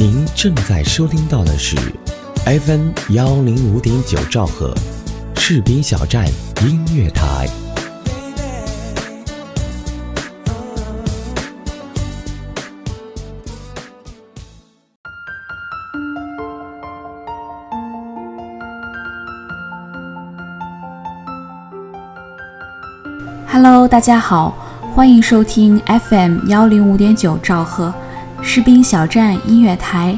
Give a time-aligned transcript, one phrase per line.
[0.00, 1.76] 您正在收听到的是
[2.44, 4.72] FM 幺零五点九兆赫，
[5.34, 6.24] 士兵小站
[6.62, 7.48] 音乐台。
[23.48, 24.56] Hello，大家好，
[24.94, 25.76] 欢迎收听
[26.08, 27.92] FM 幺零五点九兆赫
[28.40, 30.16] 士兵小站音乐台。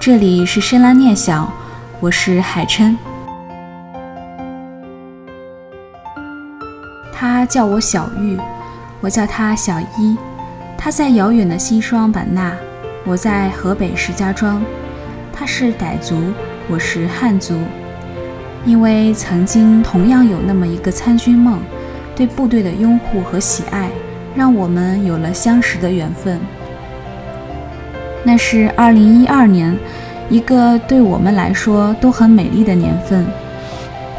[0.00, 1.52] 这里是深蓝念想，
[2.00, 2.96] 我是海琛。
[7.12, 8.38] 他叫我小玉，
[9.00, 10.16] 我叫他小一。
[10.78, 12.52] 他在遥远的西双版纳，
[13.04, 14.62] 我在河北石家庄。
[15.32, 16.32] 他是傣族，
[16.68, 17.54] 我是汉族。
[18.64, 21.60] 因为曾经同样有那么一个参军梦。
[22.16, 23.90] 对部队的拥护和喜爱，
[24.36, 26.38] 让我们有了相识的缘分。
[28.24, 29.76] 那是二零一二年，
[30.28, 33.24] 一个对我们来说都很美丽的年份。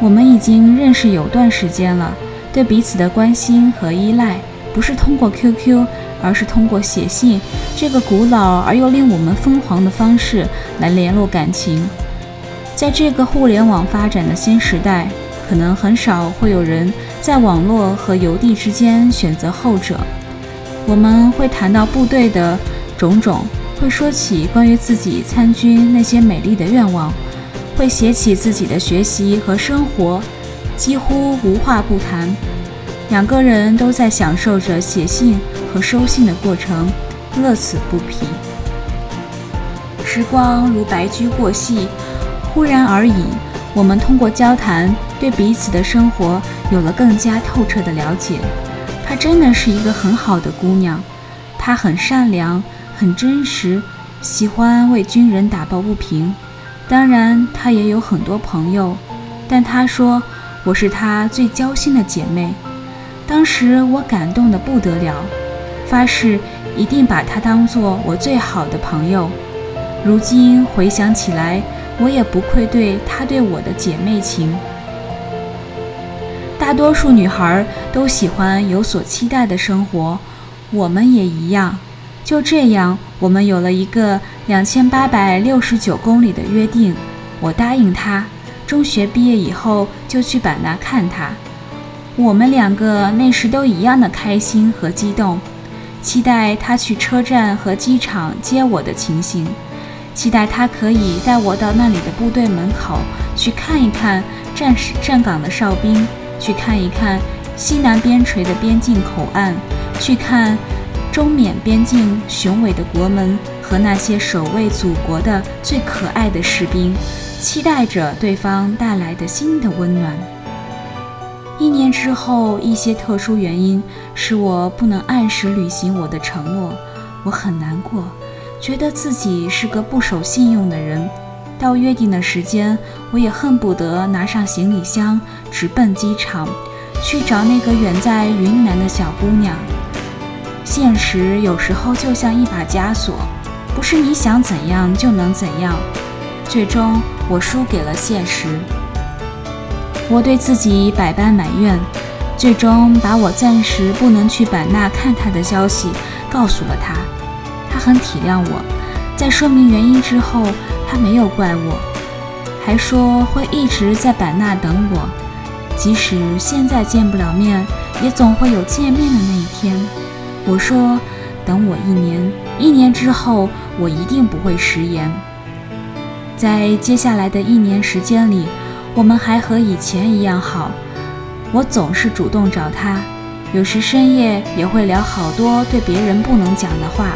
[0.00, 2.14] 我们已经认识有段时间了，
[2.52, 4.36] 对彼此的关心和依赖，
[4.72, 5.84] 不是通过 QQ，
[6.22, 7.40] 而是通过写信
[7.76, 10.46] 这个古老而又令我们疯狂的方式
[10.80, 11.86] 来联络感情。
[12.74, 15.08] 在这个互联网发展的新时代。
[15.48, 19.96] 可能很少会有人在网络和邮递之间选择后者。
[20.88, 22.58] 我们会谈到部队的
[22.98, 23.46] 种种，
[23.80, 27.12] 会说起关于自己参军那些美丽的愿望，
[27.76, 30.20] 会写起自己的学习和生活，
[30.76, 32.34] 几乎无话不谈。
[33.10, 35.38] 两个人都在享受着写信
[35.72, 36.88] 和收信的过程，
[37.40, 38.26] 乐此不疲。
[40.04, 41.86] 时光如白驹过隙，
[42.52, 43.12] 忽然而已。
[43.74, 46.40] 我们通过交谈，对彼此的生活
[46.72, 48.40] 有了更加透彻的了解。
[49.06, 50.98] 她真的是一个很好的姑娘，
[51.58, 52.62] 她很善良，
[52.96, 53.82] 很真实，
[54.20, 56.34] 喜欢为军人打抱不平。
[56.88, 58.96] 当然，她也有很多朋友，
[59.48, 60.22] 但她说
[60.64, 62.54] 我是她最交心的姐妹。
[63.26, 65.14] 当时我感动得不得了，
[65.86, 66.38] 发誓
[66.76, 69.28] 一定把她当做我最好的朋友。
[70.04, 71.62] 如今回想起来。
[71.98, 74.54] 我也不愧对她对我的姐妹情。
[76.58, 80.18] 大多数女孩都喜欢有所期待的生活，
[80.70, 81.78] 我们也一样。
[82.26, 86.92] 就这样，我们有了一个两千八百六十九公里的约定。
[87.40, 88.24] 我答应他，
[88.66, 91.30] 中学毕业以后就去版纳看他。
[92.16, 95.38] 我们两个那时都一样的开心和激动，
[96.02, 99.46] 期待他去车站和机场接我的情形。
[100.12, 102.98] 期待他可以带我到那里的部队门口
[103.36, 104.20] 去看一看
[104.52, 106.04] 战士站岗的哨兵，
[106.40, 107.20] 去看一看
[107.54, 109.54] 西南边陲的边境口岸，
[110.00, 110.58] 去看
[111.16, 116.94] 中缅边境雄伟的国门和那些守卫祖国的最可爱的士兵，
[117.40, 120.14] 期待着对方带来的新的温暖。
[121.58, 123.82] 一年之后，一些特殊原因
[124.14, 126.74] 使我不能按时履行我的承诺，
[127.24, 128.04] 我很难过。
[128.60, 131.08] 觉得自己是个不守信用的人，
[131.58, 132.78] 到约定的时间，
[133.10, 135.18] 我也恨不得拿上行李箱
[135.50, 136.46] 直奔机场，
[137.02, 139.56] 去找那个远在云南的小姑娘。
[140.66, 143.14] 现实有时候就像一把枷锁，
[143.74, 145.76] 不是你想怎样就能怎样。
[146.48, 148.48] 最终，我输给了现实。
[150.10, 151.78] 我对自己百般埋怨，
[152.36, 155.88] 最终把我暂时不能去版纳看他的消息
[156.28, 156.96] 告诉了他。
[157.70, 158.60] 他很体谅我，
[159.16, 160.42] 在说明原因之后，
[160.90, 161.78] 他没有怪我，
[162.66, 165.08] 还说会一直在版纳等我，
[165.76, 167.64] 即使现在见不了面，
[168.02, 169.78] 也总会有见面的那一天。
[170.46, 170.98] 我说，
[171.44, 173.48] 等我一年，一年之后，
[173.78, 175.10] 我一定不会食言。
[176.36, 178.46] 在接下来的一年时间里，
[178.94, 180.70] 我们还和以前一样好。
[181.52, 182.98] 我总是主动找他，
[183.52, 187.06] 有时深夜也会聊好多对别人不能讲的话。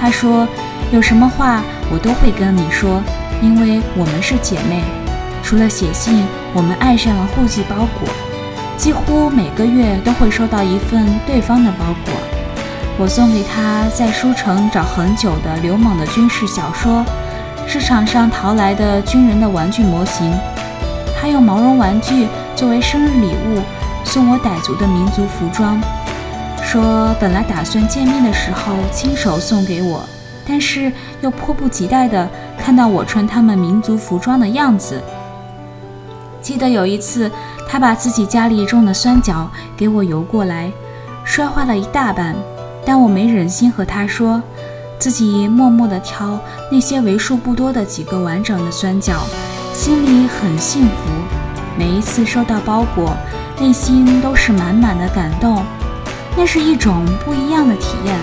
[0.00, 0.46] 他说
[0.92, 1.62] ：“有什么话
[1.92, 3.02] 我都会跟你说，
[3.42, 4.82] 因为我们是姐妹。
[5.42, 6.24] 除了写信，
[6.54, 8.08] 我们爱上了互寄包裹，
[8.76, 12.14] 几乎每个月都会收到一份对方的包裹。
[13.00, 17.04] 我送给他在书城找很久的刘猛的军事小说，
[17.64, 20.36] 市场上淘来的军人的玩具模型，
[21.16, 23.62] 他用毛绒玩具作为生日礼物
[24.04, 25.80] 送我傣族的民族服装。”
[26.60, 30.04] 说本来打算见面的时候亲手送给我，
[30.44, 32.28] 但是又迫不及待地
[32.58, 35.00] 看到我穿他们民族服装的样子。
[36.42, 37.30] 记得有一次，
[37.68, 40.72] 他把自己家里种的酸角给我邮过来，
[41.22, 42.34] 摔坏了一大半，
[42.84, 44.42] 但我没忍心和他说，
[44.98, 46.38] 自己默默地挑
[46.70, 49.14] 那些为数不多的几个完整的酸角，
[49.72, 51.10] 心里很幸福。
[51.76, 53.14] 每一次收到包裹，
[53.60, 55.62] 内心都是满满的感动，
[56.36, 58.16] 那是一种不一样的体验。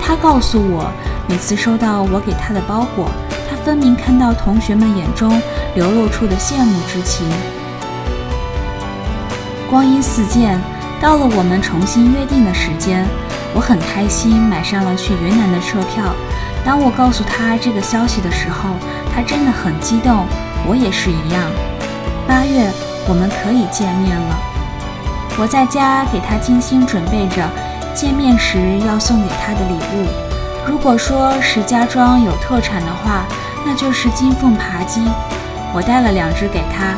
[0.00, 0.90] 他告诉我，
[1.28, 3.10] 每次收到我给他的包裹，
[3.48, 5.40] 他分明看到同学们眼中
[5.74, 7.26] 流露出的羡慕之情。
[9.70, 10.60] 光阴似箭，
[11.00, 13.06] 到了我们重新约定的时间。
[13.54, 16.14] 我很开心，买上了去云南的车票。
[16.64, 18.70] 当我告诉他这个消息的时候，
[19.14, 20.24] 他真的很激动，
[20.66, 21.42] 我也是一样。
[22.26, 22.70] 八月，
[23.08, 24.36] 我们可以见面了。
[25.38, 27.42] 我在家给他精心准备着
[27.94, 30.06] 见面时要送给他的礼物。
[30.66, 33.24] 如果说石家庄有特产的话，
[33.66, 35.02] 那就是金凤扒鸡。
[35.74, 36.96] 我带了两只给他，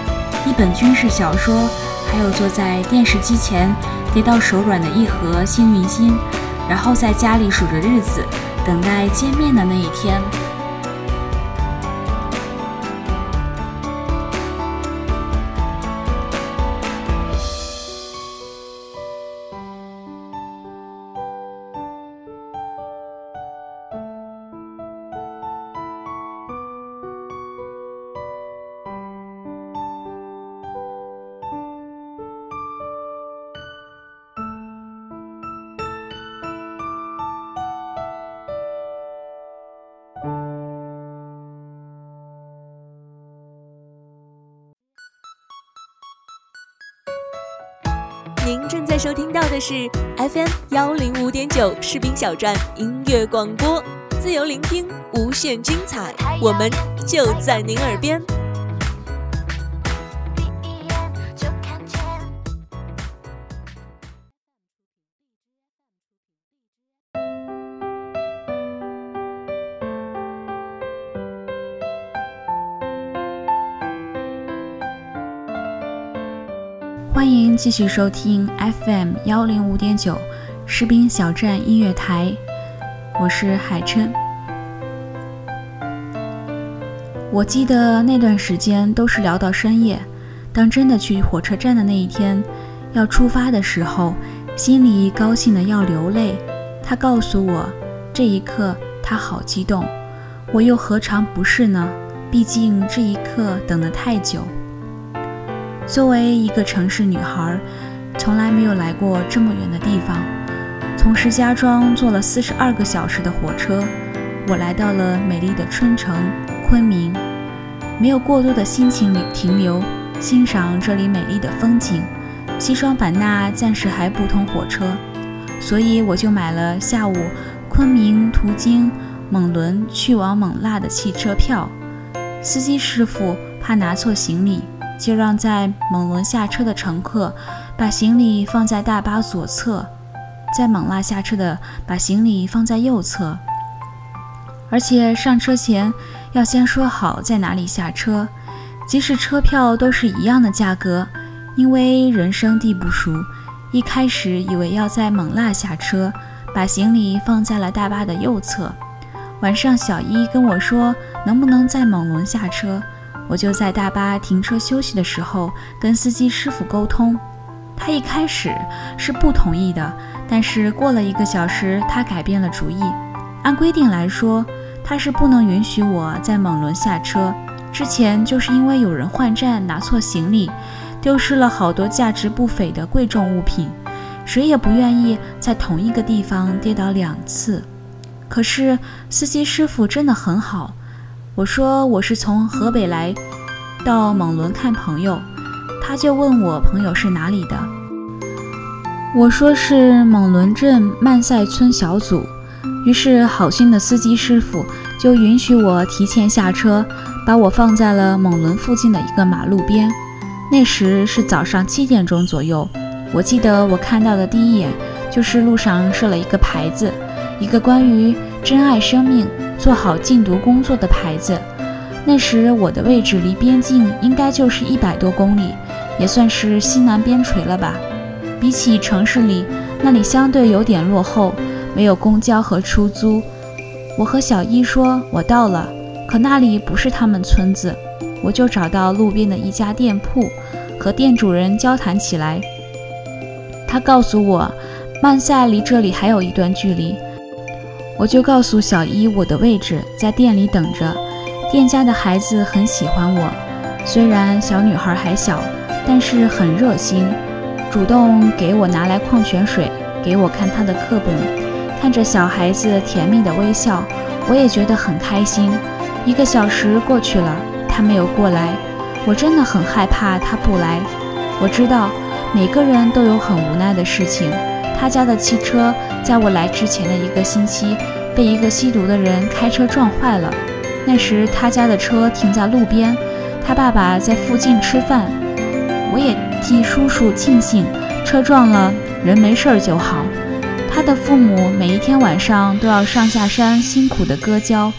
[0.49, 1.69] 一本军事小说，
[2.13, 3.75] 还有坐在电视机前
[4.13, 6.17] 跌到手软的一盒幸运星。
[6.69, 8.25] 然后在家里数着日子，
[8.65, 10.21] 等待见面的那一天。
[48.57, 53.83] 您正在收听到的是 FM 幺零五点九士兵小站音乐广播，
[54.23, 56.71] 自由聆听，无限精彩，我们
[57.05, 58.23] 就在您耳边。
[77.15, 78.45] 欢迎继续收听
[78.85, 80.19] FM 幺零五点九
[80.67, 82.35] 士兵小站音乐台，
[83.21, 84.13] 我是海琛。
[87.31, 89.97] 我记得那段时间都是聊到深夜，
[90.53, 92.43] 当真的去火车站的那一天，
[92.95, 94.13] 要出发的时候，
[94.57, 96.35] 心里高兴的要流泪。
[96.83, 97.65] 他告诉我，
[98.13, 99.87] 这一刻他好激动，
[100.53, 101.89] 我又何尝不是呢？
[102.29, 104.41] 毕竟这一刻等得太久。
[105.87, 107.61] 作为一个城市女孩，
[108.17, 110.17] 从来没有来过这么远的地方。
[110.97, 113.85] 从石家庄坐了四十二个小时的火车，
[114.49, 116.17] 我来到了美丽的春城
[116.67, 117.13] 昆明。
[118.01, 119.83] 没有过多的心情里停留，
[120.19, 122.03] 欣赏这里美丽的风景。
[122.59, 124.87] 西双版纳暂时还不通火车，
[125.61, 127.15] 所以我就买了下午
[127.69, 128.91] 昆明途经
[129.29, 131.69] 蒙伦去往勐腊的汽车票。
[132.41, 134.63] 司机师傅怕拿错行李。
[135.05, 137.31] 就让在蒙伦下车的乘客
[137.77, 139.85] 把行李放在大巴左侧，
[140.57, 143.37] 在勐腊下车的把行李放在右侧，
[144.71, 145.93] 而且上车前
[146.33, 148.27] 要先说好在哪里下车，
[148.89, 151.07] 即使车票都是一样的价格。
[151.55, 153.13] 因为人生地不熟，
[153.73, 156.11] 一开始以为要在勐腊下车，
[156.55, 158.73] 把行李放在了大巴的右侧。
[159.43, 160.95] 晚上小一跟我说，
[161.27, 162.83] 能不能在蒙伦下车？
[163.29, 165.51] 我就在大巴停车休息的时候
[165.81, 167.19] 跟司机师傅沟通，
[167.77, 168.55] 他一开始
[168.97, 169.93] 是不同意的，
[170.29, 172.81] 但是过了一个小时，他改变了主意。
[173.43, 174.45] 按规定来说，
[174.85, 177.35] 他是不能允许我在蒙伦下车。
[177.73, 180.51] 之前就是因为有人换站拿错行李，
[181.01, 183.69] 丢失了好多价值不菲的贵重物品，
[184.25, 187.65] 谁也不愿意在同一个地方跌倒两次。
[188.29, 188.79] 可是
[189.11, 190.73] 司机师傅真的很好。
[191.37, 193.13] 我说我是从河北来
[193.85, 195.21] 到蒙伦看朋友，
[195.83, 197.59] 他就问我朋友是哪里的。
[199.17, 202.25] 我说是蒙伦镇曼赛村小组。
[202.87, 204.65] 于是好心的司机师傅
[204.97, 206.87] 就允许我提前下车，
[207.27, 209.91] 把我放在了蒙伦附近的一个马路边。
[210.53, 212.69] 那时是早上七点钟左右。
[213.13, 214.71] 我记得我看到的第一眼
[215.11, 216.93] 就是路上设了一个牌子，
[217.41, 218.15] 一个关于
[218.45, 219.27] 珍爱生命。
[219.65, 221.41] 做好禁毒工作的牌子。
[222.05, 225.55] 那时我的位置离边境应该就是一百多公里，
[225.99, 227.75] 也算是西南边陲了吧。
[228.39, 229.43] 比起城市里，
[229.83, 231.33] 那里相对有点落后，
[231.75, 233.23] 没有公交和出租。
[233.97, 235.67] 我和小一说，我到了，
[236.07, 237.75] 可那里不是他们村子。
[238.23, 240.29] 我就找到路边的一家店铺，
[240.79, 242.39] 和店主人交谈起来。
[243.67, 244.47] 他告诉我，
[245.03, 246.95] 曼赛离这里还有一段距离。
[247.97, 250.95] 我就告诉小一我的位置，在店里等着。
[251.53, 253.31] 店家的孩子很喜欢我，
[253.85, 255.41] 虽然小女孩还小，
[255.87, 257.07] 但是很热心，
[257.71, 259.71] 主动给我拿来矿泉水，
[260.03, 261.15] 给我看她的课本。
[261.81, 263.85] 看着小孩子甜蜜的微笑，
[264.29, 265.53] 我也觉得很开心。
[266.05, 267.37] 一个小时过去了，
[267.69, 268.57] 他没有过来，
[269.07, 270.81] 我真的很害怕他不来。
[271.41, 271.91] 我知道
[272.33, 274.33] 每个人都有很无奈的事情。
[274.77, 275.73] 他家的汽车
[276.05, 277.75] 在我来之前的一个星期
[278.15, 280.33] 被一个吸毒的人开车撞坏了。
[280.87, 282.95] 那时他家的车停在路边，
[283.45, 285.11] 他爸爸在附近吃饭。
[285.93, 287.65] 我也替叔叔庆幸，
[288.05, 290.05] 车撞了人没事儿就好。
[290.71, 294.73] 他的父母每一天晚上都要上下山辛苦的割胶，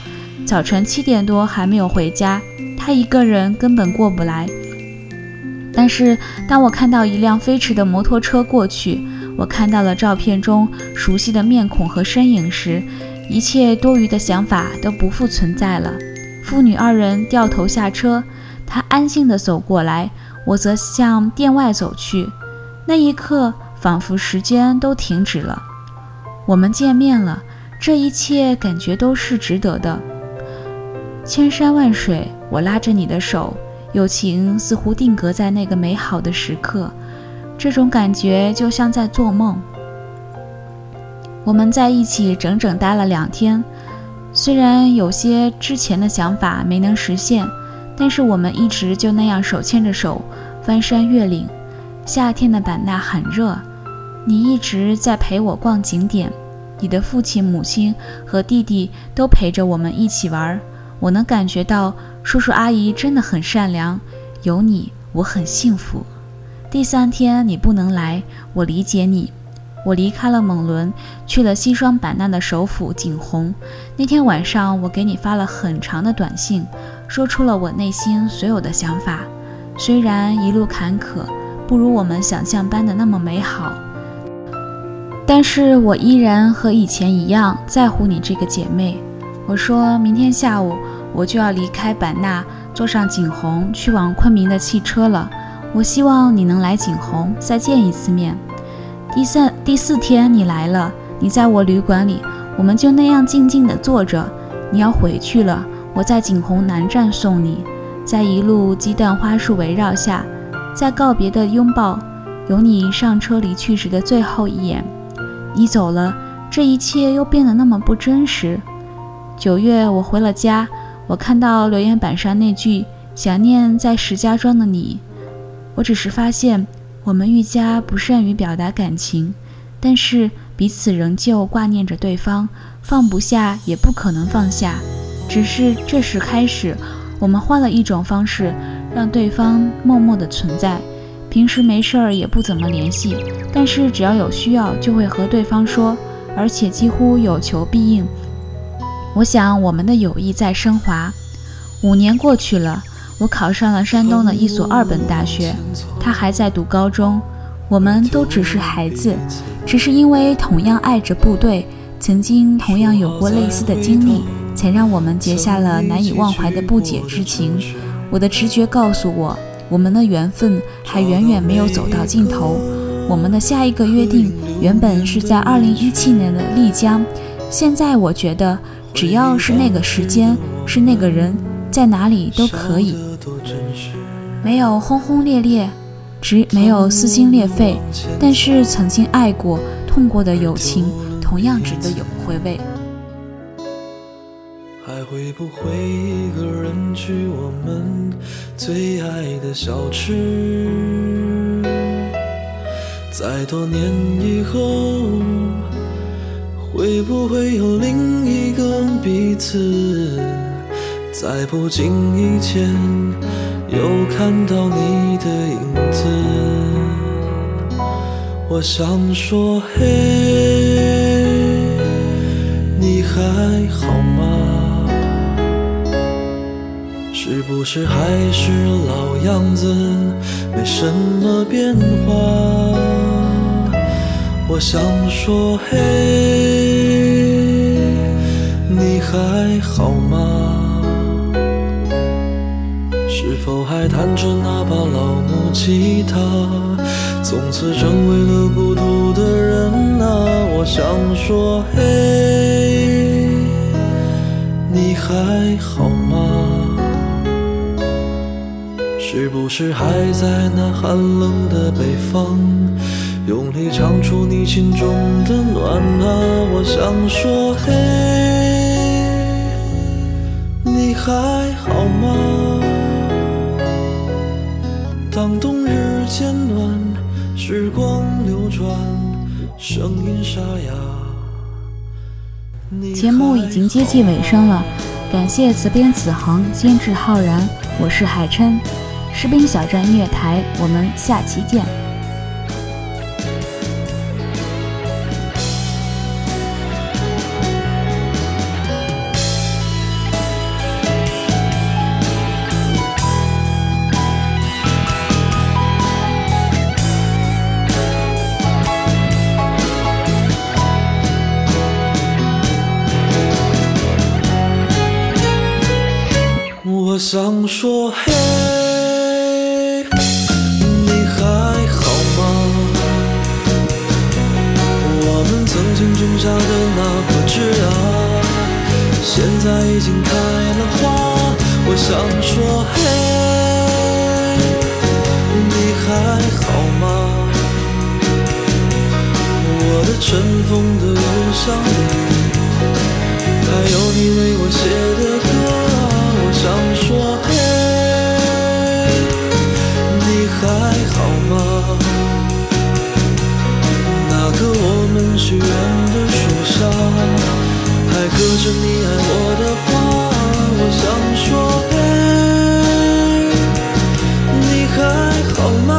[0.45, 2.39] 早晨七点多还没有回家，
[2.77, 4.45] 他一个人根本过不来。
[5.73, 6.17] 但是
[6.47, 9.01] 当我看到一辆飞驰的摩托车过去，
[9.37, 12.81] 我看到了照片中熟悉的面孔和身影时，
[13.29, 15.91] 一切多余的想法都不复存在了。
[16.43, 18.23] 父女二人掉头下车，
[18.65, 20.09] 他安静地走过来，
[20.45, 22.29] 我则向店外走去。
[22.85, 25.61] 那一刻，仿佛时间都停止了。
[26.45, 27.41] 我们见面了，
[27.81, 29.99] 这一切感觉都是值得的。
[31.25, 33.57] 千山万水，我拉着你的手，
[33.93, 36.91] 友情似乎定格在那个美好的时刻。
[37.57, 39.59] 这种感觉就像在做梦。
[41.43, 43.63] 我们在一起整整待了两天，
[44.33, 47.47] 虽然有些之前的想法没能实现，
[47.95, 50.21] 但是我们一直就那样手牵着手，
[50.63, 51.47] 翻山越岭。
[52.05, 53.57] 夏天的版纳很热，
[54.25, 56.31] 你一直在陪我逛景点，
[56.79, 57.93] 你的父亲、母亲
[58.25, 60.59] 和弟弟都陪着我们一起玩。
[60.99, 61.93] 我能感觉到
[62.23, 63.99] 叔叔阿姨真的很善良，
[64.43, 66.05] 有你我很幸福。
[66.69, 68.21] 第三天你不能来，
[68.53, 69.31] 我理解你。
[69.85, 70.91] 我离开了蒙伦，
[71.27, 73.53] 去了西双版纳的首府景洪。
[73.95, 76.65] 那天晚上，我给你发了很长的短信，
[77.07, 79.19] 说出了我内心所有的想法。
[79.77, 81.23] 虽然一路坎坷，
[81.67, 83.71] 不如我们想象般的那么美好，
[85.27, 88.99] 但是我依然和以前一样在乎你这个姐妹。
[89.45, 90.75] 我说明天下午
[91.13, 92.43] 我就要离开版纳，
[92.73, 95.29] 坐上景洪去往昆明的汽车了。
[95.75, 98.33] 我希望你能来景洪再见一次面。
[99.13, 100.89] 第三、第四天你来了，
[101.19, 102.21] 你在我旅馆里，
[102.57, 104.25] 我们就那样静静地坐着。
[104.71, 107.61] 你要回去了，我在景洪南站送你，
[108.05, 110.25] 在一路鸡蛋花树围绕下，
[110.73, 111.99] 在告别的拥抱，
[112.47, 114.81] 有你上车离去时的最后一眼。
[115.53, 116.15] 你走了，
[116.49, 118.57] 这一切又变得那么不真实。
[119.35, 120.69] 九月我回了家，
[121.05, 125.01] 我看到留言板上那句“想念在石家庄的你”，
[125.75, 126.65] 我只是发现。
[127.03, 129.31] 我们愈加不善于表达感情，
[129.79, 132.49] 但是彼此仍旧挂念着对方，
[132.81, 134.79] 放不下也不可能放下。
[135.29, 136.75] 只是这时开始，
[137.19, 138.51] 我们换了一种方式，
[138.95, 140.81] 让对方默默的存在。
[141.29, 143.15] 平时没事儿也不怎么联系，
[143.53, 145.95] 但是只要有需要就会和对方说，
[146.35, 148.03] 而且几乎有求必应。
[149.13, 151.13] 我想我们的友谊在升华。
[151.83, 152.83] 五年过去了。
[153.17, 155.55] 我考上了山东的一所二本大学，
[155.99, 157.21] 他还在读高中。
[157.69, 159.15] 我们都只是孩子，
[159.65, 161.65] 只是因为同样爱着部队，
[161.99, 164.21] 曾经同样有过类似的经历，
[164.53, 167.57] 才让我们结下了难以忘怀的不解之情。
[168.11, 169.37] 我的直觉告诉我，
[169.69, 172.59] 我们的缘分还远远没有走到尽头。
[173.09, 174.31] 我们的下一个约定
[174.61, 177.01] 原本是在二零一七年的丽江，
[177.49, 178.59] 现在我觉得
[178.93, 181.33] 只要是那个时间，是那个人。
[181.75, 182.95] 在哪里都可以，
[184.41, 185.69] 没有轰轰烈烈，
[186.21, 187.75] 只没有撕心裂肺，
[188.17, 190.85] 但是曾经爱过、痛过的友情，
[191.21, 192.57] 同样值得有回味。
[194.85, 198.09] 还会不会一个人去我们
[198.55, 201.61] 最爱的小吃？
[203.11, 203.91] 在多年
[204.21, 205.19] 以后，
[206.71, 210.21] 会不会有另一个彼此？
[211.17, 212.69] 在不经意间，
[213.69, 213.79] 又
[214.13, 215.57] 看到你的影
[215.89, 216.03] 子。
[218.49, 219.85] 我想说，嘿，
[222.77, 223.21] 你还
[223.69, 224.89] 好吗？
[227.13, 227.95] 是不是还
[228.33, 228.51] 是
[228.85, 229.73] 老样子，
[230.53, 231.73] 没什么变
[232.05, 232.11] 化？
[234.49, 235.77] 我想说，嘿，
[238.69, 240.44] 你还好吗？
[243.45, 246.17] 是否还弹着那把老木吉他？
[247.21, 250.25] 从此成为了孤独的人啊！
[250.57, 250.83] 我想
[251.15, 253.29] 说，嘿。
[254.71, 256.75] 你还好吗？
[258.99, 262.39] 是不是还在那寒冷的北方，
[263.27, 264.89] 用力唱出你心中
[265.23, 266.17] 的暖啊？
[266.51, 267.71] 我想说，嘿，
[270.63, 271.11] 你还
[271.63, 272.55] 好吗？
[275.15, 276.77] 当冬日渐暖，
[277.37, 278.67] 时光流转，
[279.57, 280.73] 声音沙哑。
[282.93, 284.61] 节目已经接近尾声了，
[285.13, 287.41] 感谢责编子恒，监制浩然，
[287.79, 288.59] 我是海琛。
[289.13, 291.63] 士兵小站音乐台，我们下期见。
[317.45, 318.11] 我想说，嘿。
[326.25, 326.39] 下的
[326.75, 327.69] 那颗枝啊，
[329.03, 330.09] 现在已经开
[330.57, 330.81] 了花。
[331.67, 331.87] 我想
[332.19, 332.75] 说，嘿，
[335.49, 335.53] 你
[335.85, 335.87] 还
[336.41, 336.43] 好
[336.81, 336.83] 吗？
[339.59, 340.03] 我的尘
[340.49, 341.05] 封的邮
[341.43, 341.69] 箱里，
[343.45, 344.57] 还有你为我写
[344.97, 345.53] 的歌啊。
[346.17, 346.43] 我想
[346.81, 346.89] 说，
[347.21, 347.29] 嘿，
[354.95, 356.59] 们许愿的树下，
[357.91, 359.67] 还刻着你爱我的话。
[360.57, 360.83] 我想
[361.19, 361.27] 说，
[361.69, 361.73] 嘿，
[364.39, 364.77] 你还
[365.33, 365.37] 好
[365.67, 365.69] 吗？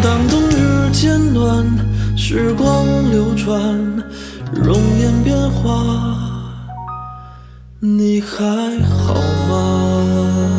[0.00, 0.54] 当冬日
[0.92, 1.66] 渐暖，
[2.16, 2.64] 时光
[3.10, 3.50] 流转，
[4.52, 5.66] 容颜变化，
[7.80, 8.36] 你还
[8.84, 9.14] 好
[9.48, 10.55] 吗？